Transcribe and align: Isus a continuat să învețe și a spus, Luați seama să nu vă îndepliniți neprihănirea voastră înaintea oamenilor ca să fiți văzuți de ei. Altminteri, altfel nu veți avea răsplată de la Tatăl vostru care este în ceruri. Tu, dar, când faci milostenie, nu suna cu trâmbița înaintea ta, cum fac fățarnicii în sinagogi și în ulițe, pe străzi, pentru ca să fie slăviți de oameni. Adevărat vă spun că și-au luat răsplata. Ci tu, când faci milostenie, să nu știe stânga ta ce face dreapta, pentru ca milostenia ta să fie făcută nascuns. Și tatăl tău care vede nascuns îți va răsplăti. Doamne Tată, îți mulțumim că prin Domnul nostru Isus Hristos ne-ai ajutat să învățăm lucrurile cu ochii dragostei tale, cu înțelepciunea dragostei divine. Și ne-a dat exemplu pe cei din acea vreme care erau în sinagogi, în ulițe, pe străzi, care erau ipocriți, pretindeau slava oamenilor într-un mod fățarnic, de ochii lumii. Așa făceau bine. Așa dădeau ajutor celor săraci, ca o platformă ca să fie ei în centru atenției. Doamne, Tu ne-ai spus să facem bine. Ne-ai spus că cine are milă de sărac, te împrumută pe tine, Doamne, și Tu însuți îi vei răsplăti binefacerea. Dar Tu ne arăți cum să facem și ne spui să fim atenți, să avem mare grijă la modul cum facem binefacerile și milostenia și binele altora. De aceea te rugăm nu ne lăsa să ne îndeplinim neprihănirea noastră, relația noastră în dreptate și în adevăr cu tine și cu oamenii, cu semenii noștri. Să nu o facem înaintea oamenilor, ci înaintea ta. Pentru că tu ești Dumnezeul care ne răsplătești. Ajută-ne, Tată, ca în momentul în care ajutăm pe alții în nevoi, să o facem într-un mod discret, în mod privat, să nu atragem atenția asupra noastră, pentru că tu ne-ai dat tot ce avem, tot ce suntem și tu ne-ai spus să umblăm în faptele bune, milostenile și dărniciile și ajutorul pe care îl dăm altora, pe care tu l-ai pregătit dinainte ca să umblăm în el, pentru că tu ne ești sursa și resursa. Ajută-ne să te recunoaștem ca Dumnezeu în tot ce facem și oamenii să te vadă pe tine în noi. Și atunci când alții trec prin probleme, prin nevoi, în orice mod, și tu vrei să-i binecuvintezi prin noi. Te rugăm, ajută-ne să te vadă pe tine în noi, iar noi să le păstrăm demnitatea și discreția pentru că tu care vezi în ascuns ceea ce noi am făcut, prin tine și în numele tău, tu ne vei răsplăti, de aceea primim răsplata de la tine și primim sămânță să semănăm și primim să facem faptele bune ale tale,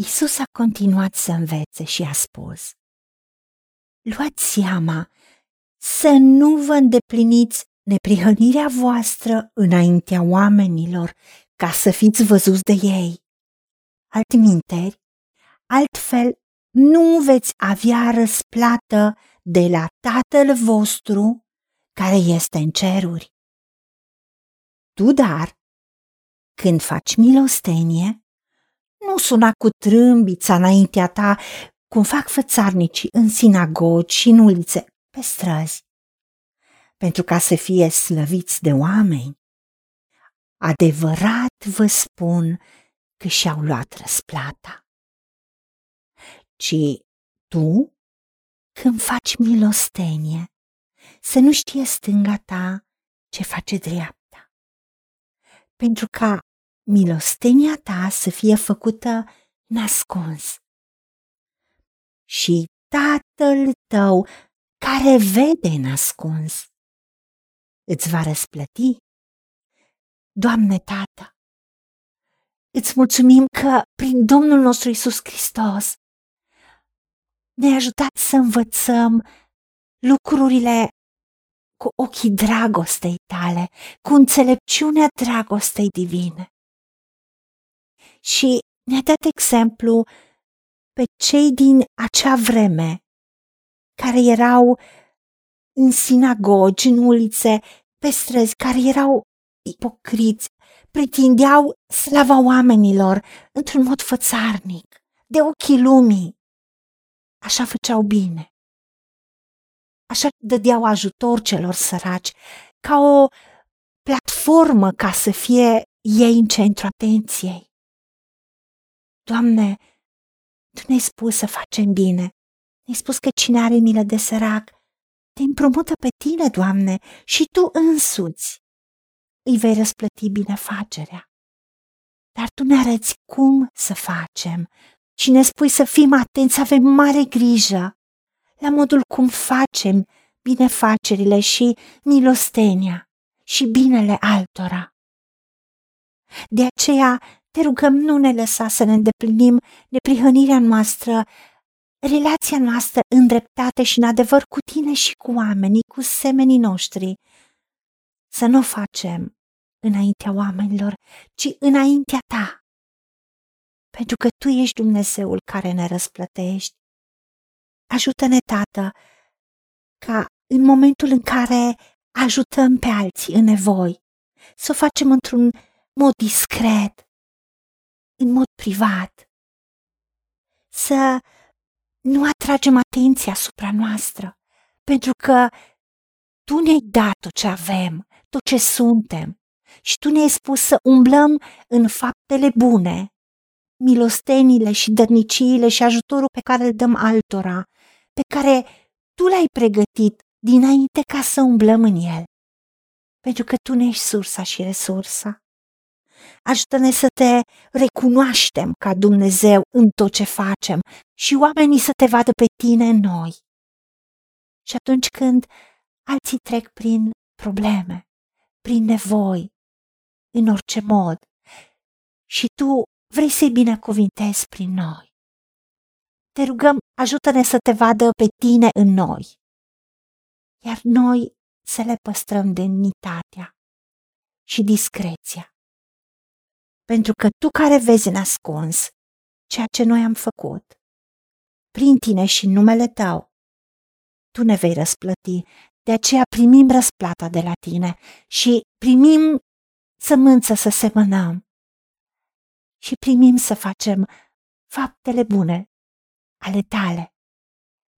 Isus 0.00 0.38
a 0.38 0.44
continuat 0.52 1.14
să 1.14 1.32
învețe 1.32 1.84
și 1.84 2.02
a 2.02 2.12
spus, 2.12 2.70
Luați 4.00 4.52
seama 4.52 5.10
să 5.82 6.08
nu 6.20 6.56
vă 6.56 6.72
îndepliniți 6.72 7.64
neprihănirea 7.82 8.66
voastră 8.68 9.50
înaintea 9.54 10.22
oamenilor 10.22 11.12
ca 11.56 11.70
să 11.70 11.90
fiți 11.90 12.24
văzuți 12.24 12.62
de 12.62 12.72
ei. 12.72 13.22
Altminteri, 14.08 15.00
altfel 15.66 16.38
nu 16.70 17.22
veți 17.24 17.52
avea 17.56 18.10
răsplată 18.10 19.18
de 19.42 19.68
la 19.68 19.86
Tatăl 20.06 20.64
vostru 20.64 21.46
care 21.92 22.16
este 22.16 22.58
în 22.58 22.70
ceruri. 22.70 23.32
Tu, 24.92 25.12
dar, 25.12 25.58
când 26.62 26.82
faci 26.82 27.16
milostenie, 27.16 28.19
nu 29.06 29.18
suna 29.18 29.52
cu 29.58 29.68
trâmbița 29.68 30.54
înaintea 30.54 31.08
ta, 31.08 31.38
cum 31.94 32.02
fac 32.02 32.28
fățarnicii 32.28 33.08
în 33.12 33.28
sinagogi 33.28 34.16
și 34.16 34.28
în 34.28 34.38
ulițe, 34.38 34.84
pe 35.10 35.20
străzi, 35.20 35.80
pentru 36.96 37.22
ca 37.22 37.38
să 37.38 37.56
fie 37.56 37.88
slăviți 37.88 38.62
de 38.62 38.72
oameni. 38.72 39.38
Adevărat 40.56 41.64
vă 41.76 41.86
spun 41.86 42.60
că 43.16 43.28
și-au 43.28 43.60
luat 43.60 43.92
răsplata. 43.92 44.84
Ci 46.56 46.74
tu, 47.48 47.94
când 48.80 49.00
faci 49.00 49.36
milostenie, 49.36 50.44
să 51.20 51.38
nu 51.38 51.52
știe 51.52 51.84
stânga 51.84 52.36
ta 52.36 52.84
ce 53.28 53.42
face 53.42 53.76
dreapta, 53.76 54.52
pentru 55.76 56.06
ca 56.18 56.38
milostenia 56.90 57.76
ta 57.82 58.08
să 58.08 58.30
fie 58.30 58.54
făcută 58.54 59.24
nascuns. 59.66 60.56
Și 62.28 62.66
tatăl 62.88 63.72
tău 63.94 64.26
care 64.86 65.16
vede 65.34 65.88
nascuns 65.88 66.64
îți 67.92 68.08
va 68.10 68.22
răsplăti. 68.22 68.96
Doamne 70.32 70.78
Tată, 70.78 71.24
îți 72.78 72.92
mulțumim 72.96 73.44
că 73.60 73.82
prin 73.94 74.26
Domnul 74.26 74.58
nostru 74.58 74.88
Isus 74.88 75.18
Hristos 75.22 75.94
ne-ai 77.60 77.74
ajutat 77.76 78.14
să 78.16 78.36
învățăm 78.36 79.26
lucrurile 80.06 80.88
cu 81.76 81.88
ochii 82.02 82.30
dragostei 82.30 83.16
tale, 83.26 83.68
cu 84.08 84.14
înțelepciunea 84.14 85.06
dragostei 85.24 85.88
divine. 85.88 86.44
Și 88.20 88.58
ne-a 88.90 89.02
dat 89.02 89.24
exemplu 89.34 90.04
pe 90.92 91.04
cei 91.16 91.52
din 91.52 91.84
acea 91.94 92.36
vreme 92.36 92.98
care 94.02 94.18
erau 94.18 94.78
în 95.76 95.90
sinagogi, 95.90 96.88
în 96.88 96.98
ulițe, 96.98 97.60
pe 97.98 98.10
străzi, 98.10 98.54
care 98.54 98.78
erau 98.78 99.22
ipocriți, 99.70 100.48
pretindeau 100.90 101.74
slava 101.94 102.40
oamenilor 102.40 103.24
într-un 103.52 103.82
mod 103.82 104.00
fățarnic, 104.00 104.86
de 105.26 105.42
ochii 105.42 105.80
lumii. 105.80 106.38
Așa 107.44 107.64
făceau 107.64 108.02
bine. 108.02 108.48
Așa 110.08 110.28
dădeau 110.44 110.84
ajutor 110.84 111.40
celor 111.40 111.74
săraci, 111.74 112.32
ca 112.80 112.98
o 112.98 113.28
platformă 114.02 114.90
ca 114.90 115.12
să 115.12 115.30
fie 115.30 115.82
ei 116.00 116.38
în 116.38 116.46
centru 116.46 116.86
atenției. 116.86 117.69
Doamne, 119.30 119.76
Tu 120.76 120.82
ne-ai 120.86 121.00
spus 121.00 121.36
să 121.36 121.46
facem 121.46 121.92
bine. 121.92 122.26
Ne-ai 122.84 122.98
spus 123.02 123.18
că 123.18 123.28
cine 123.34 123.60
are 123.60 123.74
milă 123.74 124.02
de 124.02 124.16
sărac, 124.16 124.70
te 125.32 125.42
împrumută 125.42 125.92
pe 126.00 126.08
tine, 126.24 126.48
Doamne, 126.48 126.98
și 127.24 127.44
Tu 127.44 127.70
însuți 127.72 128.62
îi 129.50 129.56
vei 129.56 129.74
răsplăti 129.74 130.30
binefacerea. 130.30 131.24
Dar 132.32 132.48
Tu 132.54 132.64
ne 132.64 132.76
arăți 132.78 133.14
cum 133.32 133.68
să 133.74 133.94
facem 133.94 134.68
și 135.18 135.30
ne 135.30 135.42
spui 135.42 135.68
să 135.68 135.84
fim 135.84 136.12
atenți, 136.12 136.54
să 136.54 136.60
avem 136.60 136.82
mare 136.82 137.24
grijă 137.24 137.92
la 138.58 138.70
modul 138.70 139.00
cum 139.14 139.28
facem 139.28 140.06
binefacerile 140.42 141.40
și 141.40 141.76
milostenia 142.02 143.08
și 143.44 143.66
binele 143.66 144.16
altora. 144.20 144.94
De 146.48 146.66
aceea 146.74 147.39
te 147.50 147.62
rugăm 147.62 147.94
nu 147.94 148.18
ne 148.18 148.32
lăsa 148.32 148.68
să 148.68 148.84
ne 148.84 148.92
îndeplinim 148.92 149.60
neprihănirea 149.88 150.58
noastră, 150.58 151.24
relația 152.06 152.58
noastră 152.58 153.00
în 153.16 153.26
dreptate 153.26 153.82
și 153.82 153.98
în 153.98 154.08
adevăr 154.08 154.42
cu 154.42 154.58
tine 154.72 154.94
și 154.94 155.14
cu 155.14 155.32
oamenii, 155.32 155.82
cu 155.94 156.00
semenii 156.00 156.58
noștri. 156.58 157.14
Să 158.32 158.46
nu 158.46 158.58
o 158.58 158.62
facem 158.62 159.34
înaintea 159.86 160.32
oamenilor, 160.32 160.94
ci 161.34 161.48
înaintea 161.58 162.18
ta. 162.34 162.60
Pentru 163.96 164.16
că 164.16 164.28
tu 164.38 164.48
ești 164.48 164.82
Dumnezeul 164.82 165.40
care 165.52 165.72
ne 165.72 165.86
răsplătești. 165.86 166.74
Ajută-ne, 167.94 168.38
Tată, 168.38 168.90
ca 170.06 170.26
în 170.54 170.62
momentul 170.64 171.08
în 171.08 171.20
care 171.20 171.76
ajutăm 172.24 172.78
pe 172.78 172.86
alții 172.86 173.34
în 173.34 173.44
nevoi, 173.44 173.98
să 174.56 174.72
o 174.72 174.74
facem 174.74 175.10
într-un 175.10 175.50
mod 176.00 176.12
discret, 176.16 177.09
în 178.20 178.32
mod 178.32 178.44
privat, 178.62 179.30
să 180.68 181.18
nu 182.00 182.28
atragem 182.28 182.76
atenția 182.76 183.32
asupra 183.32 183.72
noastră, 183.72 184.38
pentru 184.84 185.10
că 185.24 185.48
tu 186.44 186.58
ne-ai 186.58 186.80
dat 186.82 187.12
tot 187.20 187.32
ce 187.32 187.46
avem, 187.46 188.06
tot 188.28 188.42
ce 188.44 188.58
suntem 188.58 189.40
și 189.82 189.98
tu 189.98 190.08
ne-ai 190.10 190.28
spus 190.28 190.60
să 190.60 190.76
umblăm 190.82 191.40
în 191.68 191.88
faptele 191.88 192.50
bune, 192.56 193.08
milostenile 193.84 194.72
și 194.72 194.90
dărniciile 194.90 195.68
și 195.68 195.82
ajutorul 195.82 196.28
pe 196.32 196.40
care 196.40 196.64
îl 196.64 196.74
dăm 196.74 196.94
altora, 196.94 197.62
pe 198.12 198.22
care 198.34 198.66
tu 199.14 199.26
l-ai 199.26 199.44
pregătit 199.52 200.22
dinainte 200.38 201.00
ca 201.12 201.20
să 201.20 201.40
umblăm 201.40 201.82
în 201.82 201.96
el, 201.96 202.24
pentru 203.20 203.44
că 203.44 203.54
tu 203.62 203.74
ne 203.74 203.86
ești 203.86 204.02
sursa 204.02 204.42
și 204.42 204.62
resursa. 204.62 205.38
Ajută-ne 206.42 206.90
să 206.90 207.06
te 207.14 207.40
recunoaștem 207.78 208.72
ca 208.78 208.94
Dumnezeu 208.94 209.62
în 209.74 209.90
tot 209.94 210.12
ce 210.12 210.24
facem 210.24 210.80
și 211.18 211.34
oamenii 211.34 211.78
să 211.78 211.90
te 211.96 212.06
vadă 212.06 212.30
pe 212.30 212.44
tine 212.62 212.88
în 212.88 213.00
noi. 213.02 213.30
Și 214.66 214.76
atunci 214.76 215.08
când 215.08 215.46
alții 216.06 216.38
trec 216.38 216.68
prin 216.68 217.10
probleme, 217.42 218.02
prin 218.60 218.84
nevoi, 218.84 219.48
în 220.38 220.48
orice 220.48 220.80
mod, 220.80 221.16
și 222.30 222.46
tu 222.54 222.82
vrei 223.14 223.28
să-i 223.28 223.50
binecuvintezi 223.50 224.46
prin 224.46 224.70
noi. 224.72 225.08
Te 226.32 226.44
rugăm, 226.44 226.78
ajută-ne 226.94 227.42
să 227.42 227.58
te 227.58 227.72
vadă 227.72 228.10
pe 228.10 228.26
tine 228.36 228.68
în 228.74 228.88
noi, 228.94 229.34
iar 230.64 230.80
noi 230.82 231.32
să 231.66 231.82
le 231.82 231.94
păstrăm 232.02 232.52
demnitatea 232.52 233.50
și 234.48 234.62
discreția 234.62 235.49
pentru 236.92 237.12
că 237.12 237.28
tu 237.42 237.48
care 237.58 237.78
vezi 237.78 238.08
în 238.08 238.16
ascuns 238.16 238.88
ceea 239.52 239.66
ce 239.76 239.82
noi 239.82 240.02
am 240.04 240.14
făcut, 240.14 240.64
prin 241.70 241.98
tine 241.98 242.24
și 242.24 242.44
în 242.44 242.52
numele 242.52 242.88
tău, 242.88 243.32
tu 244.30 244.42
ne 244.44 244.56
vei 244.56 244.74
răsplăti, 244.74 245.38
de 245.82 245.92
aceea 245.92 246.22
primim 246.36 246.66
răsplata 246.70 247.28
de 247.28 247.40
la 247.40 247.52
tine 247.66 247.98
și 248.38 248.60
primim 248.84 249.38
sămânță 250.08 250.54
să 250.54 250.68
semănăm 250.68 251.34
și 252.86 252.94
primim 253.04 253.36
să 253.36 253.54
facem 253.54 254.08
faptele 254.76 255.22
bune 255.22 255.58
ale 256.46 256.60
tale, 256.62 257.14